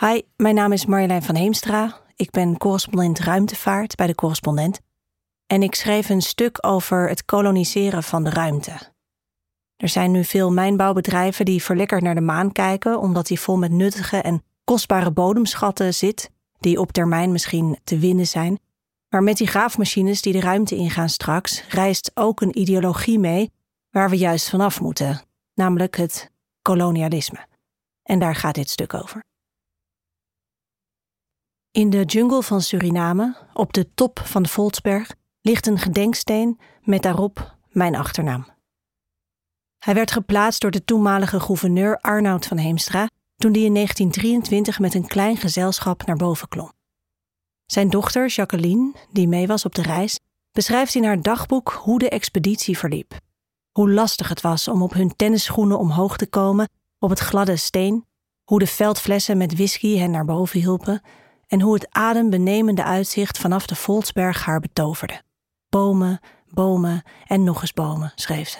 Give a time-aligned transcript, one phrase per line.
[0.00, 2.00] Hi, mijn naam is Marjolein van Heemstra.
[2.16, 4.80] Ik ben correspondent ruimtevaart bij de correspondent.
[5.46, 8.92] En ik schreef een stuk over het koloniseren van de ruimte.
[9.76, 13.70] Er zijn nu veel mijnbouwbedrijven die verlekkerd naar de maan kijken, omdat die vol met
[13.70, 18.58] nuttige en kostbare bodemschatten zit, die op termijn misschien te winnen zijn.
[19.08, 23.52] Maar met die graafmachines die de ruimte ingaan straks, reist ook een ideologie mee
[23.90, 25.22] waar we juist vanaf moeten,
[25.54, 26.30] namelijk het
[26.62, 27.46] kolonialisme.
[28.02, 29.24] En daar gaat dit stuk over.
[31.74, 37.02] In de jungle van Suriname, op de top van de Voltsberg, ligt een gedenksteen met
[37.02, 38.46] daarop mijn achternaam.
[39.78, 44.94] Hij werd geplaatst door de toenmalige gouverneur Arnoud van Heemstra toen hij in 1923 met
[44.94, 46.72] een klein gezelschap naar boven klom.
[47.66, 50.18] Zijn dochter Jacqueline, die mee was op de reis,
[50.52, 53.18] beschrijft in haar dagboek hoe de expeditie verliep.
[53.72, 58.06] Hoe lastig het was om op hun tennisschoenen omhoog te komen op het gladde steen,
[58.44, 61.02] hoe de veldflessen met whisky hen naar boven hielpen
[61.46, 65.22] en hoe het adembenemende uitzicht vanaf de Voltsberg haar betoverde.
[65.68, 68.58] Bomen, bomen en nog eens bomen, schreef ze.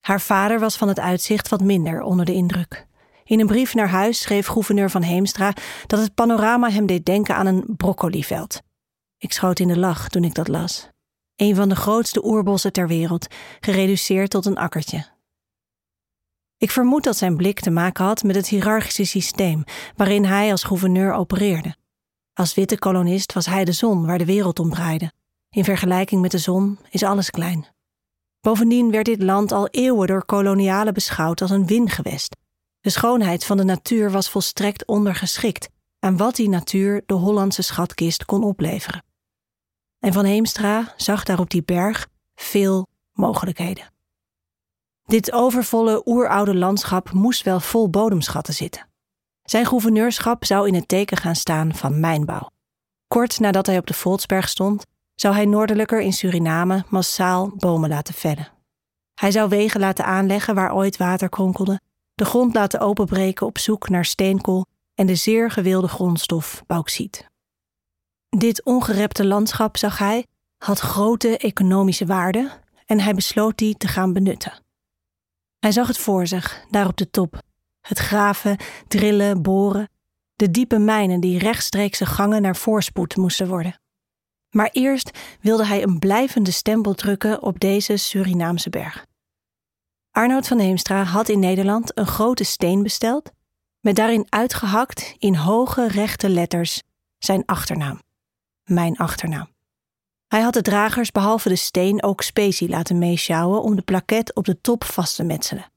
[0.00, 2.86] Haar vader was van het uitzicht wat minder onder de indruk.
[3.24, 5.52] In een brief naar huis schreef gouverneur van Heemstra
[5.86, 8.62] dat het panorama hem deed denken aan een broccoliveld.
[9.18, 10.88] Ik schoot in de lach toen ik dat las.
[11.36, 13.26] Een van de grootste oerbossen ter wereld,
[13.60, 15.13] gereduceerd tot een akkertje.
[16.64, 19.64] Ik vermoed dat zijn blik te maken had met het hiërarchische systeem
[19.96, 21.76] waarin hij als gouverneur opereerde.
[22.34, 25.12] Als witte kolonist was hij de zon waar de wereld om draaide.
[25.50, 27.66] In vergelijking met de zon is alles klein.
[28.40, 32.36] Bovendien werd dit land al eeuwen door kolonialen beschouwd als een wingewest.
[32.80, 38.24] De schoonheid van de natuur was volstrekt ondergeschikt aan wat die natuur de Hollandse schatkist
[38.24, 39.04] kon opleveren.
[39.98, 43.93] En Van Heemstra zag daar op die berg veel mogelijkheden.
[45.04, 48.88] Dit overvolle oeroude landschap moest wel vol bodemschatten zitten.
[49.42, 52.50] Zijn gouverneurschap zou in het teken gaan staan van mijnbouw.
[53.08, 58.14] Kort nadat hij op de Voltsberg stond, zou hij noordelijker in Suriname massaal bomen laten
[58.14, 58.48] vellen.
[59.14, 61.80] Hij zou wegen laten aanleggen waar ooit water kronkelde,
[62.14, 67.28] de grond laten openbreken op zoek naar steenkool en de zeer gewilde grondstof bauxiet.
[68.28, 72.50] Dit ongerepte landschap, zag hij, had grote economische waarde
[72.86, 74.63] en hij besloot die te gaan benutten.
[75.64, 77.42] Hij zag het voor zich, daar op de top.
[77.80, 78.56] Het graven,
[78.88, 79.88] drillen, boren.
[80.34, 83.80] De diepe mijnen die rechtstreekse gangen naar voorspoed moesten worden.
[84.50, 89.06] Maar eerst wilde hij een blijvende stempel drukken op deze Surinaamse berg.
[90.10, 93.30] Arnoud van Heemstra had in Nederland een grote steen besteld,
[93.80, 96.82] met daarin uitgehakt in hoge rechte letters
[97.18, 98.02] zijn achternaam.
[98.64, 99.53] Mijn achternaam.
[100.28, 104.44] Hij had de dragers behalve de steen ook specie laten meesjouwen om de plaket op
[104.44, 105.72] de top vast te metselen.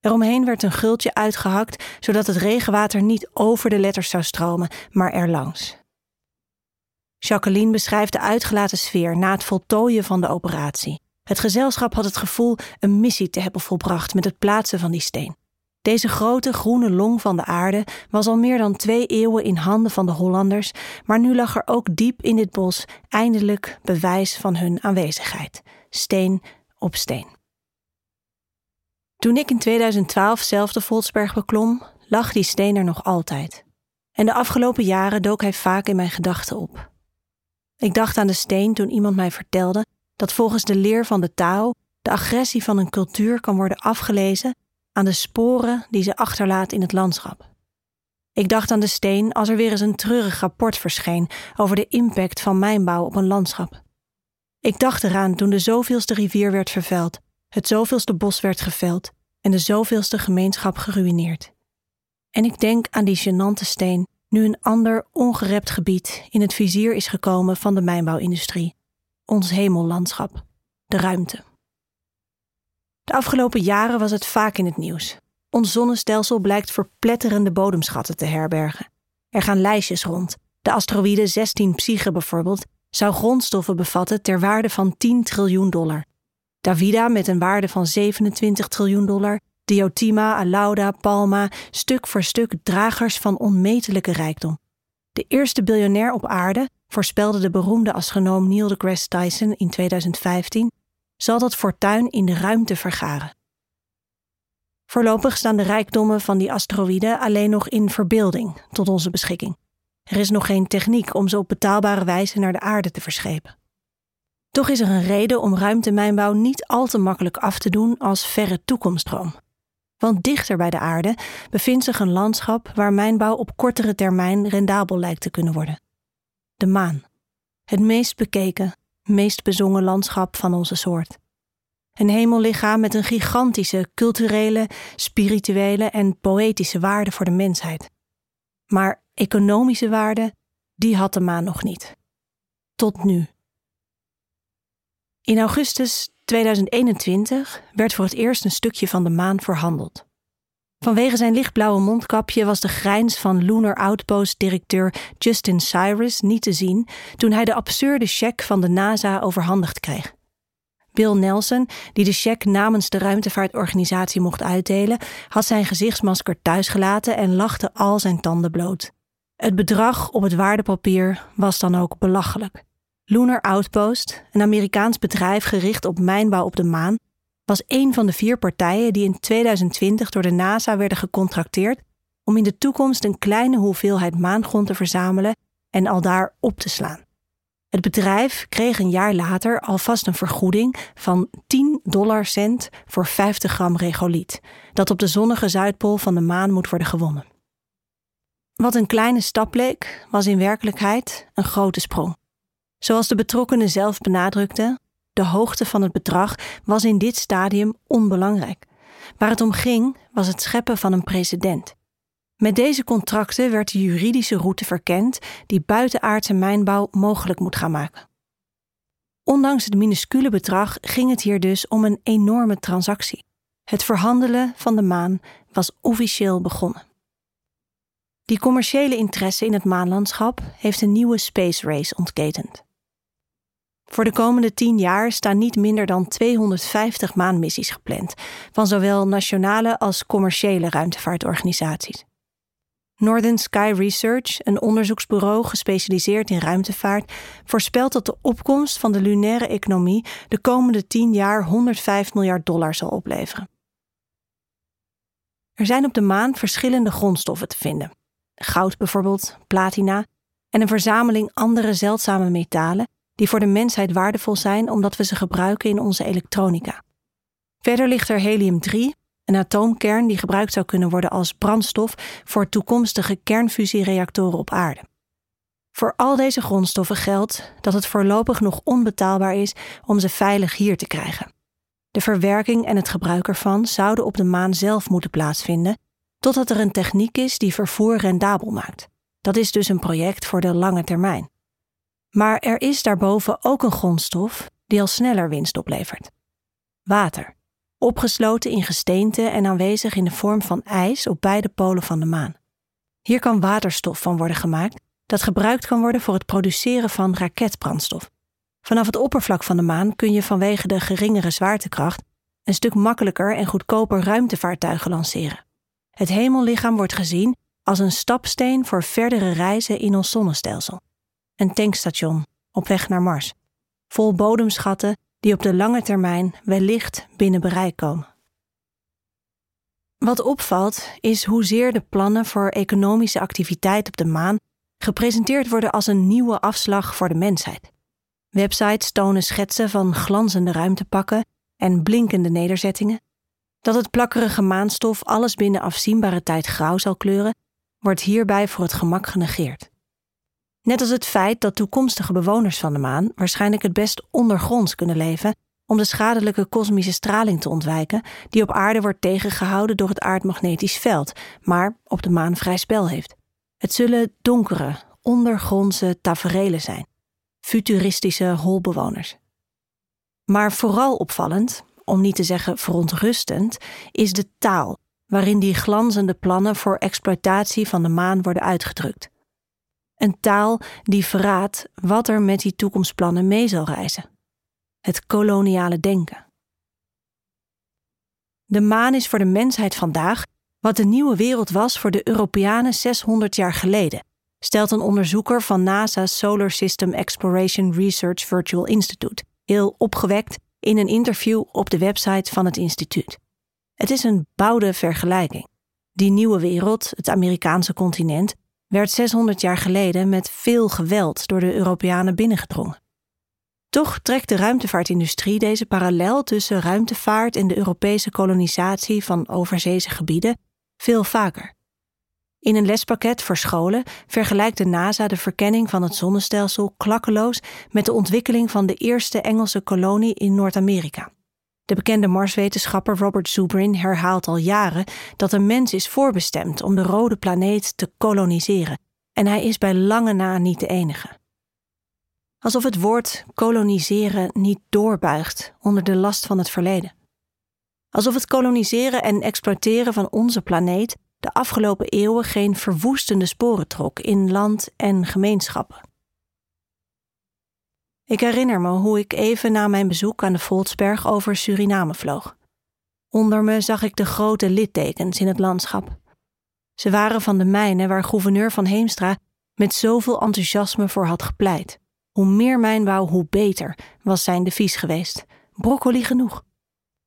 [0.00, 5.12] Eromheen werd een gultje uitgehakt, zodat het regenwater niet over de letters zou stromen, maar
[5.12, 5.76] erlangs.
[7.18, 11.00] Jacqueline beschrijft de uitgelaten sfeer na het voltooien van de operatie.
[11.22, 15.00] Het gezelschap had het gevoel een missie te hebben volbracht met het plaatsen van die
[15.00, 15.36] steen.
[15.88, 19.90] Deze grote groene long van de aarde was al meer dan twee eeuwen in handen
[19.90, 20.72] van de Hollanders,
[21.04, 26.42] maar nu lag er ook diep in dit bos eindelijk bewijs van hun aanwezigheid: steen
[26.78, 27.26] op steen.
[29.16, 33.64] Toen ik in 2012 zelf de Voltsberg beklom, lag die steen er nog altijd.
[34.12, 36.90] En de afgelopen jaren dook hij vaak in mijn gedachten op.
[37.76, 41.34] Ik dacht aan de steen toen iemand mij vertelde dat volgens de leer van de
[41.34, 41.72] Tao
[42.02, 44.54] de agressie van een cultuur kan worden afgelezen
[44.98, 47.48] aan de sporen die ze achterlaat in het landschap.
[48.32, 51.86] Ik dacht aan de steen als er weer eens een treurig rapport verscheen over de
[51.88, 53.82] impact van mijnbouw op een landschap.
[54.60, 59.10] Ik dacht eraan toen de zoveelste rivier werd vervuild, het zoveelste bos werd geveld
[59.40, 61.52] en de zoveelste gemeenschap geruïneerd.
[62.30, 66.94] En ik denk aan die gênante steen nu een ander ongerept gebied in het vizier
[66.94, 68.74] is gekomen van de mijnbouwindustrie,
[69.24, 70.44] ons hemellandschap,
[70.86, 71.47] de ruimte.
[73.08, 75.16] De afgelopen jaren was het vaak in het nieuws.
[75.50, 78.86] Ons zonnestelsel blijkt verpletterende bodemschatten te herbergen.
[79.30, 80.36] Er gaan lijstjes rond.
[80.62, 86.04] De asteroïde 16 Psyche bijvoorbeeld zou grondstoffen bevatten ter waarde van 10 triljoen dollar.
[86.60, 89.40] Davida met een waarde van 27 triljoen dollar.
[89.64, 94.58] Diotima, Alauda, Palma, stuk voor stuk dragers van onmetelijke rijkdom.
[95.12, 100.70] De eerste biljonair op aarde, voorspelde de beroemde astronoom Neil deGrasse Tyson in 2015,
[101.22, 103.36] zal dat fortuin in de ruimte vergaren.
[104.86, 109.56] Voorlopig staan de rijkdommen van die asteroïden alleen nog in verbeelding tot onze beschikking.
[110.02, 113.56] Er is nog geen techniek om ze op betaalbare wijze naar de aarde te verschepen.
[114.50, 118.26] Toch is er een reden om ruimtemijnbouw niet al te makkelijk af te doen als
[118.26, 119.34] verre toekomstdroom.
[119.96, 121.16] Want dichter bij de aarde
[121.50, 125.80] bevindt zich een landschap waar mijnbouw op kortere termijn rendabel lijkt te kunnen worden.
[126.54, 127.02] De maan.
[127.64, 128.72] Het meest bekeken,
[129.08, 131.18] meest bezongen landschap van onze soort.
[131.92, 137.90] Een hemellichaam met een gigantische culturele, spirituele en poëtische waarde voor de mensheid.
[138.66, 140.34] Maar economische waarde,
[140.74, 141.96] die had de maan nog niet.
[142.74, 143.26] Tot nu.
[145.22, 150.07] In augustus 2021 werd voor het eerst een stukje van de maan verhandeld.
[150.78, 156.88] Vanwege zijn lichtblauwe mondkapje was de grijns van Lunar Outpost-directeur Justin Cyrus niet te zien
[157.16, 160.16] toen hij de absurde cheque van de NASA overhandigd kreeg.
[160.92, 164.98] Bill Nelson, die de cheque namens de ruimtevaartorganisatie mocht uitdelen,
[165.28, 168.90] had zijn gezichtsmasker thuisgelaten en lachte al zijn tanden bloot.
[169.36, 172.64] Het bedrag op het waardepapier was dan ook belachelijk.
[173.04, 176.96] Lunar Outpost, een Amerikaans bedrijf gericht op mijnbouw op de maan,
[177.48, 181.80] was een van de vier partijen die in 2020 door de NASA werden gecontracteerd
[182.24, 185.36] om in de toekomst een kleine hoeveelheid maangrond te verzamelen
[185.70, 187.00] en aldaar op te slaan.
[187.68, 193.52] Het bedrijf kreeg een jaar later alvast een vergoeding van 10 dollar cent voor 50
[193.52, 194.40] gram regoliet,
[194.72, 197.24] dat op de zonnige Zuidpool van de maan moet worden gewonnen.
[198.54, 202.16] Wat een kleine stap leek, was in werkelijkheid een grote sprong.
[202.78, 204.80] Zoals de betrokkenen zelf benadrukten,
[205.18, 206.34] de hoogte van het bedrag
[206.64, 208.66] was in dit stadium onbelangrijk.
[209.16, 211.74] Waar het om ging, was het scheppen van een precedent.
[212.36, 218.08] Met deze contracten werd de juridische route verkend die buitenaardse mijnbouw mogelijk moet gaan maken.
[219.24, 223.24] Ondanks het minuscule bedrag ging het hier dus om een enorme transactie.
[223.64, 225.20] Het verhandelen van de maan
[225.52, 226.82] was officieel begonnen.
[228.24, 232.66] Die commerciële interesse in het maanlandschap heeft een nieuwe space race ontketend.
[233.88, 238.14] Voor de komende tien jaar staan niet minder dan 250 maanmissies gepland,
[238.52, 242.04] van zowel nationale als commerciële ruimtevaartorganisaties.
[242.96, 247.12] Northern Sky Research, een onderzoeksbureau gespecialiseerd in ruimtevaart,
[247.44, 252.74] voorspelt dat de opkomst van de lunaire economie de komende 10 jaar 105 miljard dollar
[252.74, 253.48] zal opleveren.
[255.54, 257.90] Er zijn op de maan verschillende grondstoffen te vinden.
[258.34, 260.04] Goud bijvoorbeeld, platina
[260.50, 265.16] en een verzameling andere zeldzame metalen die voor de mensheid waardevol zijn omdat we ze
[265.16, 266.82] gebruiken in onze elektronica.
[267.58, 268.78] Verder ligt er helium-3,
[269.24, 271.94] een atoomkern die gebruikt zou kunnen worden als brandstof
[272.24, 274.80] voor toekomstige kernfusiereactoren op aarde.
[275.72, 279.52] Voor al deze grondstoffen geldt dat het voorlopig nog onbetaalbaar is
[279.86, 281.32] om ze veilig hier te krijgen.
[281.90, 285.78] De verwerking en het gebruik ervan zouden op de maan zelf moeten plaatsvinden,
[286.18, 288.88] totdat er een techniek is die vervoer rendabel maakt.
[289.20, 291.30] Dat is dus een project voor de lange termijn.
[292.18, 296.10] Maar er is daarboven ook een grondstof die al sneller winst oplevert:
[296.82, 297.36] water
[297.78, 302.06] opgesloten in gesteente en aanwezig in de vorm van ijs op beide polen van de
[302.06, 302.34] maan.
[303.02, 308.10] Hier kan waterstof van worden gemaakt, dat gebruikt kan worden voor het produceren van raketbrandstof.
[308.60, 312.02] Vanaf het oppervlak van de maan kun je vanwege de geringere zwaartekracht
[312.44, 315.44] een stuk makkelijker en goedkoper ruimtevaartuigen lanceren.
[315.90, 320.80] Het hemellichaam wordt gezien als een stapsteen voor verdere reizen in ons zonnestelsel.
[321.38, 323.34] Een tankstation op weg naar Mars,
[323.88, 328.14] vol bodemschatten die op de lange termijn wellicht binnen bereik komen.
[329.98, 334.36] Wat opvalt is hoezeer de plannen voor economische activiteit op de maan
[334.78, 337.72] gepresenteerd worden als een nieuwe afslag voor de mensheid.
[338.28, 341.24] Websites tonen schetsen van glanzende ruimtepakken
[341.56, 343.00] en blinkende nederzettingen.
[343.60, 347.34] Dat het plakkerige maanstof alles binnen afzienbare tijd grauw zal kleuren,
[347.78, 349.70] wordt hierbij voor het gemak genegeerd.
[350.62, 354.96] Net als het feit dat toekomstige bewoners van de maan waarschijnlijk het best ondergronds kunnen
[354.96, 355.34] leven
[355.66, 360.76] om de schadelijke kosmische straling te ontwijken die op aarde wordt tegengehouden door het aardmagnetisch
[360.76, 361.12] veld,
[361.42, 363.14] maar op de maan vrij spel heeft.
[363.56, 366.86] Het zullen donkere, ondergrondse taferelen zijn,
[367.40, 369.16] futuristische holbewoners.
[370.24, 373.56] Maar vooral opvallend, om niet te zeggen verontrustend,
[373.90, 379.10] is de taal waarin die glanzende plannen voor exploitatie van de maan worden uitgedrukt.
[379.98, 384.10] Een taal die verraadt wat er met die toekomstplannen mee zal reizen.
[384.80, 386.26] Het koloniale denken.
[388.44, 390.22] De maan is voor de mensheid vandaag
[390.60, 394.04] wat de nieuwe wereld was voor de Europeanen 600 jaar geleden,
[394.38, 400.88] stelt een onderzoeker van NASA's Solar System Exploration Research Virtual Institute, heel opgewekt in een
[400.88, 403.18] interview op de website van het instituut.
[403.74, 405.46] Het is een boude vergelijking.
[405.92, 408.34] Die nieuwe wereld, het Amerikaanse continent,
[408.68, 412.82] werd 600 jaar geleden met veel geweld door de Europeanen binnengedrongen.
[413.68, 420.38] Toch trekt de ruimtevaartindustrie deze parallel tussen ruimtevaart en de Europese kolonisatie van overzeese gebieden
[420.76, 421.56] veel vaker.
[422.40, 427.84] In een lespakket voor scholen vergelijkt de NASA de verkenning van het zonnestelsel klakkeloos met
[427.84, 431.12] de ontwikkeling van de eerste Engelse kolonie in Noord-Amerika.
[431.68, 434.84] De bekende Marswetenschapper Robert Zubrin herhaalt al jaren
[435.16, 438.78] dat een mens is voorbestemd om de rode planeet te koloniseren,
[439.12, 441.08] en hij is bij lange na niet de enige.
[442.38, 446.94] Alsof het woord koloniseren niet doorbuigt onder de last van het verleden.
[447.90, 454.00] Alsof het koloniseren en exploiteren van onze planeet de afgelopen eeuwen geen verwoestende sporen trok
[454.00, 455.87] in land en gemeenschappen.
[458.08, 462.36] Ik herinner me hoe ik even na mijn bezoek aan de Voltsberg over Suriname vloog.
[463.08, 465.98] Onder me zag ik de grote littekens in het landschap.
[466.74, 469.16] Ze waren van de mijnen waar gouverneur van Heemstra
[469.54, 471.80] met zoveel enthousiasme voor had gepleit.
[472.12, 475.24] Hoe meer mijnbouw, hoe beter, was zijn devies geweest.
[475.52, 476.42] Broccoli genoeg.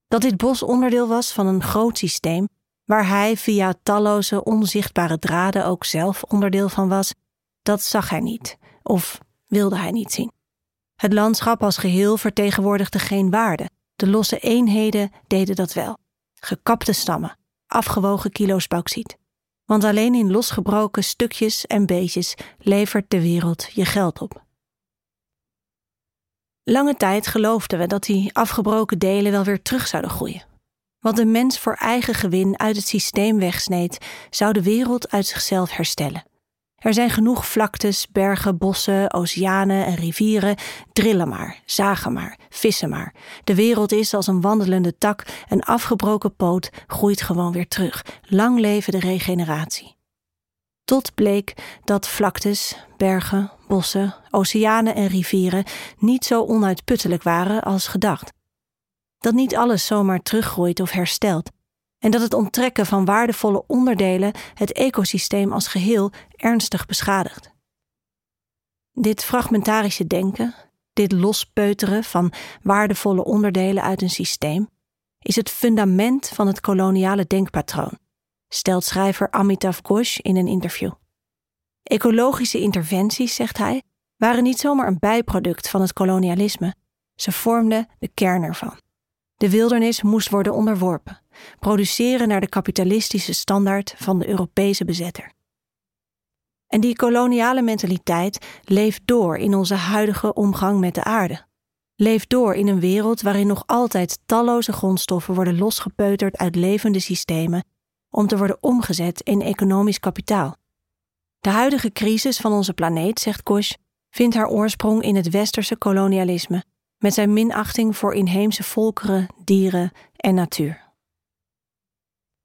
[0.07, 2.49] Dat dit bos onderdeel was van een groot systeem,
[2.85, 7.13] waar hij via talloze onzichtbare draden ook zelf onderdeel van was,
[7.61, 10.31] dat zag hij niet, of wilde hij niet zien.
[11.01, 13.69] Het landschap als geheel vertegenwoordigde geen waarde.
[13.95, 15.97] De losse eenheden deden dat wel.
[16.39, 19.17] Gekapte stammen, afgewogen kilo's bauxiet.
[19.65, 24.43] Want alleen in losgebroken stukjes en beetjes levert de wereld je geld op.
[26.63, 30.45] Lange tijd geloofden we dat die afgebroken delen wel weer terug zouden groeien.
[30.99, 35.71] Wat de mens voor eigen gewin uit het systeem wegsneed, zou de wereld uit zichzelf
[35.71, 36.23] herstellen.
[36.81, 40.55] Er zijn genoeg vlaktes, bergen, bossen, oceanen en rivieren.
[40.93, 43.13] Drillen maar, zagen maar, vissen maar.
[43.43, 48.05] De wereld is als een wandelende tak, een afgebroken poot groeit gewoon weer terug.
[48.21, 49.95] Lang leven de regeneratie.
[50.83, 55.63] Tot bleek dat vlaktes, bergen, bossen, oceanen en rivieren
[55.97, 58.33] niet zo onuitputtelijk waren als gedacht.
[59.19, 61.49] Dat niet alles zomaar teruggroeit of herstelt,
[62.01, 67.51] en dat het onttrekken van waardevolle onderdelen het ecosysteem als geheel ernstig beschadigt.
[68.91, 70.55] Dit fragmentarische denken,
[70.93, 74.69] dit lospeuteren van waardevolle onderdelen uit een systeem,
[75.19, 77.97] is het fundament van het koloniale denkpatroon,
[78.47, 80.91] stelt schrijver Amitav Ghosh in een interview.
[81.83, 83.83] Ecologische interventies, zegt hij,
[84.17, 86.75] waren niet zomaar een bijproduct van het kolonialisme,
[87.15, 88.79] ze vormden de kern ervan.
[89.35, 91.20] De wildernis moest worden onderworpen,
[91.59, 95.31] produceren naar de kapitalistische standaard van de Europese bezetter.
[96.67, 101.45] En die koloniale mentaliteit leeft door in onze huidige omgang met de aarde.
[101.95, 107.63] Leeft door in een wereld waarin nog altijd talloze grondstoffen worden losgepeuterd uit levende systemen
[108.09, 110.55] om te worden omgezet in economisch kapitaal.
[111.39, 113.75] De huidige crisis van onze planeet, zegt Koch,
[114.09, 116.63] vindt haar oorsprong in het westerse kolonialisme
[116.97, 120.80] met zijn minachting voor inheemse volkeren, dieren en natuur.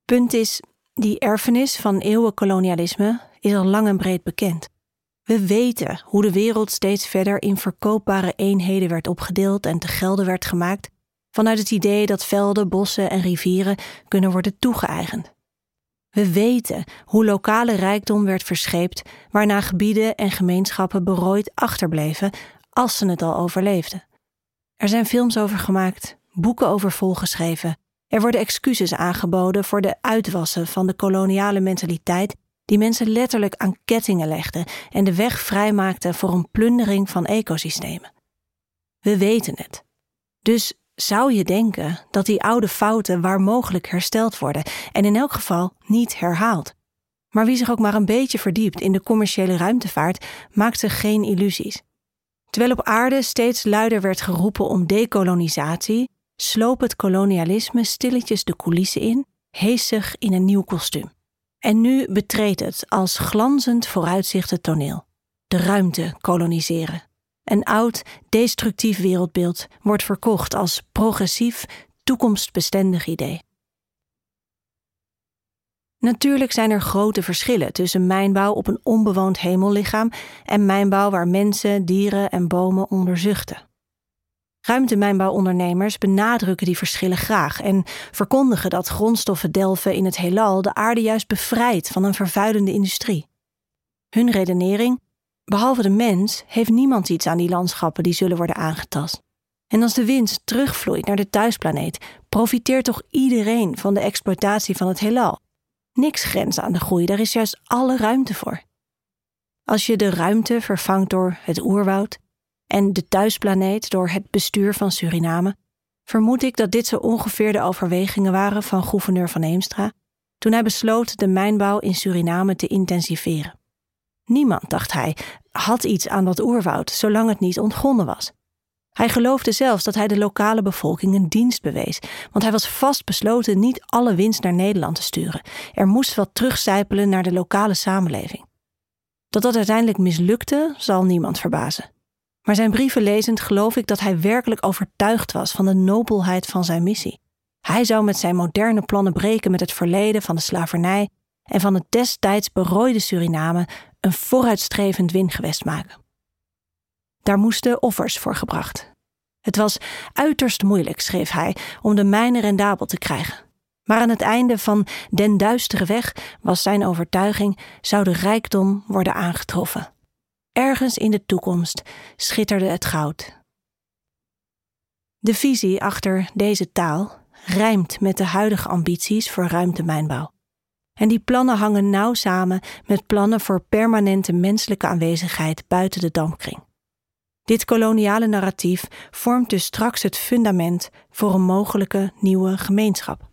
[0.07, 0.61] Punt is,
[0.95, 4.69] die erfenis van eeuwenkolonialisme is al lang en breed bekend.
[5.23, 10.27] We weten hoe de wereld steeds verder in verkoopbare eenheden werd opgedeeld en te gelden
[10.27, 10.91] werd gemaakt
[11.31, 13.77] vanuit het idee dat velden, bossen en rivieren
[14.09, 15.33] kunnen worden toegeëigend.
[16.11, 22.31] We weten hoe lokale rijkdom werd verscheept, waarna gebieden en gemeenschappen berooid achterbleven
[22.71, 24.05] als ze het al overleefden.
[24.77, 27.79] Er zijn films over gemaakt, boeken over volgeschreven.
[28.09, 33.77] Er worden excuses aangeboden voor de uitwassen van de koloniale mentaliteit die mensen letterlijk aan
[33.85, 38.13] kettingen legden en de weg vrijmaakten voor een plundering van ecosystemen.
[39.01, 39.85] We weten het.
[40.41, 45.33] Dus zou je denken dat die oude fouten waar mogelijk hersteld worden en in elk
[45.33, 46.75] geval niet herhaald.
[47.31, 51.23] Maar wie zich ook maar een beetje verdiept in de commerciële ruimtevaart, maakt zich geen
[51.23, 51.83] illusies.
[52.51, 59.01] Terwijl op aarde steeds luider werd geroepen om dekolonisatie, sloop het kolonialisme stilletjes de coulissen
[59.01, 61.11] in, heesig in een nieuw kostuum.
[61.59, 65.07] En nu betreedt het als glanzend vooruitzicht toneel.
[65.47, 67.03] De ruimte koloniseren.
[67.45, 71.65] Een oud, destructief wereldbeeld wordt verkocht als progressief,
[72.05, 73.41] toekomstbestendig idee.
[75.99, 80.11] Natuurlijk zijn er grote verschillen tussen mijnbouw op een onbewoond hemellichaam
[80.45, 83.69] en mijnbouw waar mensen, dieren en bomen onder zuchten.
[84.67, 91.01] Ruimtemijnbouwondernemers benadrukken die verschillen graag en verkondigen dat grondstoffen delven in het heelal de aarde
[91.01, 93.27] juist bevrijdt van een vervuilende industrie.
[94.09, 95.01] Hun redenering:
[95.45, 99.23] behalve de mens heeft niemand iets aan die landschappen die zullen worden aangetast.
[99.67, 104.89] En als de wind terugvloeit naar de thuisplaneet, profiteert toch iedereen van de exploitatie van
[104.89, 105.41] het heelal
[105.97, 108.63] niks grenzen aan de groei, daar is juist alle ruimte voor.
[109.65, 112.19] Als je de ruimte vervangt door het oerwoud,
[112.67, 115.57] en de thuisplaneet door het bestuur van Suriname,
[116.05, 119.93] vermoed ik dat dit zo ongeveer de overwegingen waren van gouverneur van Eemstra
[120.39, 123.59] toen hij besloot de mijnbouw in Suriname te intensiveren.
[124.25, 125.17] Niemand, dacht hij,
[125.51, 128.33] had iets aan dat oerwoud zolang het niet ontgonnen was.
[128.93, 131.99] Hij geloofde zelfs dat hij de lokale bevolking een dienst bewees,
[132.31, 135.41] want hij was vastbesloten niet alle winst naar Nederland te sturen.
[135.73, 138.45] Er moest wat terugcijpelen naar de lokale samenleving.
[139.29, 141.91] Dat dat uiteindelijk mislukte, zal niemand verbazen.
[142.47, 146.65] Maar zijn brieven lezend geloof ik dat hij werkelijk overtuigd was van de nobelheid van
[146.65, 147.21] zijn missie.
[147.61, 151.09] Hij zou met zijn moderne plannen breken met het verleden van de slavernij
[151.43, 153.69] en van het destijds berooide Suriname
[154.01, 156.05] een vooruitstrevend wingewest maken.
[157.23, 158.91] Daar moesten offers voor gebracht.
[159.41, 159.79] Het was
[160.13, 163.45] uiterst moeilijk, schreef hij, om de mijnen rendabel te krijgen.
[163.85, 169.15] Maar aan het einde van den duistere weg was zijn overtuiging zou de rijkdom worden
[169.15, 169.95] aangetroffen.
[170.57, 171.83] Ergens in de toekomst
[172.17, 173.43] schitterde het goud.
[175.19, 180.33] De visie achter deze taal rijmt met de huidige ambities voor ruimtemijnbouw.
[180.93, 186.65] En die plannen hangen nauw samen met plannen voor permanente menselijke aanwezigheid buiten de dampkring.
[187.45, 193.29] Dit koloniale narratief vormt dus straks het fundament voor een mogelijke nieuwe gemeenschap.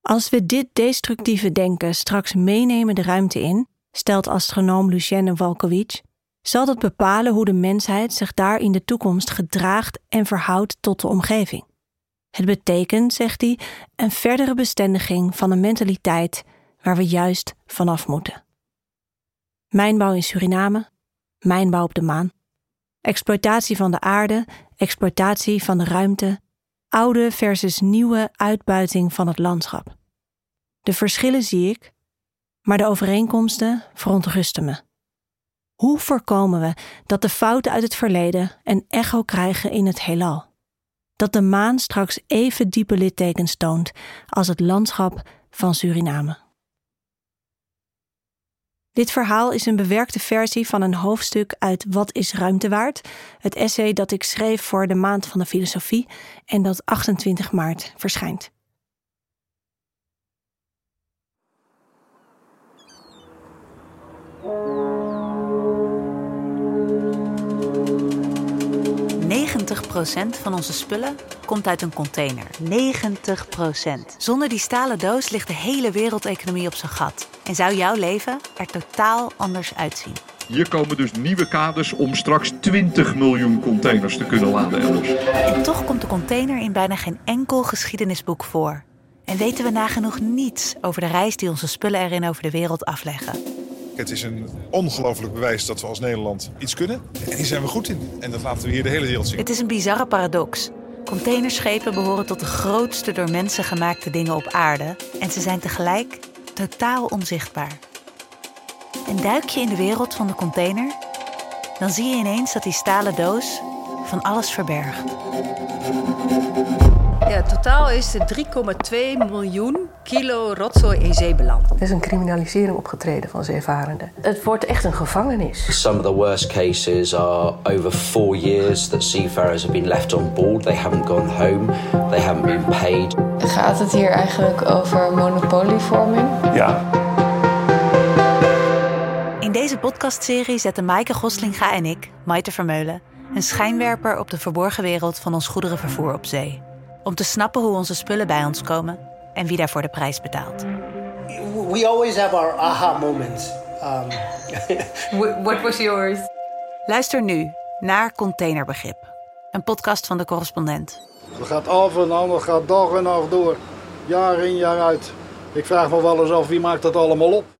[0.00, 6.00] Als we dit destructieve denken straks meenemen de ruimte in, stelt astronoom Lucienne Walkowicz,
[6.42, 11.00] zal dat bepalen hoe de mensheid zich daar in de toekomst gedraagt en verhoudt tot
[11.00, 11.64] de omgeving.
[12.30, 13.58] Het betekent, zegt hij,
[13.96, 16.44] een verdere bestendiging van een mentaliteit
[16.82, 18.44] waar we juist vanaf moeten.
[19.68, 20.88] Mijnbouw in Suriname,
[21.38, 22.32] mijnbouw op de maan,
[23.00, 26.40] exploitatie van de aarde, exploitatie van de ruimte,
[26.88, 29.96] oude versus nieuwe uitbuiting van het landschap.
[30.80, 31.94] De verschillen zie ik,
[32.66, 34.76] maar de overeenkomsten verontrusten me.
[35.74, 36.74] Hoe voorkomen we
[37.06, 40.44] dat de fouten uit het verleden een echo krijgen in het heelal?
[41.16, 43.92] Dat de maan straks even diepe littekens toont
[44.28, 46.38] als het landschap van Suriname.
[48.92, 53.08] Dit verhaal is een bewerkte versie van een hoofdstuk uit Wat is ruimte waard?
[53.38, 56.06] Het essay dat ik schreef voor de Maand van de Filosofie
[56.44, 58.54] en dat 28 maart verschijnt.
[70.42, 72.46] Van onze spullen komt uit een container.
[72.62, 77.28] 90% Zonder die stalen doos ligt de hele wereldeconomie op zijn gat.
[77.44, 80.12] En zou jouw leven er totaal anders uitzien.
[80.48, 85.14] Hier komen dus nieuwe kaders om straks 20 miljoen containers te kunnen laden elders.
[85.14, 88.84] En toch komt de container in bijna geen enkel geschiedenisboek voor.
[89.24, 92.84] En weten we nagenoeg niets over de reis die onze spullen erin over de wereld
[92.84, 93.55] afleggen.
[93.96, 97.00] Het is een ongelooflijk bewijs dat we als Nederland iets kunnen.
[97.30, 98.10] En hier zijn we goed in.
[98.20, 99.38] En dat laten we hier de hele wereld zien.
[99.38, 100.70] Het is een bizarre paradox.
[101.04, 104.96] Containerschepen behoren tot de grootste door mensen gemaakte dingen op aarde.
[105.20, 106.18] En ze zijn tegelijk
[106.54, 107.78] totaal onzichtbaar.
[109.08, 110.94] En duik je in de wereld van de container,
[111.78, 113.60] dan zie je ineens dat die stalen doos
[114.04, 115.04] van alles verbergt.
[117.28, 121.70] Ja, totaal is er 3,2 miljoen kilo rotzooi in zee beland.
[121.70, 124.12] Er is een criminalisering opgetreden van zeevarenden.
[124.20, 125.80] Het wordt echt een gevangenis.
[125.80, 130.32] Some of the worst cases are over four years that seafarers have been left on
[130.34, 130.62] board.
[130.62, 131.72] They haven't gone home.
[132.10, 133.14] They haven't been paid.
[133.38, 136.28] Gaat het hier eigenlijk over monopolievorming?
[136.54, 136.80] Ja.
[139.40, 143.00] In deze podcastserie zetten Maaike Goslinga en ik, Maite Vermeulen,
[143.34, 146.65] een schijnwerper op de verborgen wereld van ons goederenvervoer op zee
[147.06, 148.98] om te snappen hoe onze spullen bij ons komen
[149.32, 150.62] en wie daarvoor de prijs betaalt.
[151.70, 153.50] We always have our aha moments.
[153.82, 154.08] Um...
[155.44, 156.18] What was yours?
[156.86, 158.96] Luister nu naar Containerbegrip,
[159.50, 161.00] een podcast van de correspondent.
[161.30, 163.56] Het gaat af en aan, het gaat dag en nacht door,
[164.06, 165.12] jaar in jaar uit.
[165.52, 167.55] Ik vraag me wel eens af wie maakt dat allemaal op.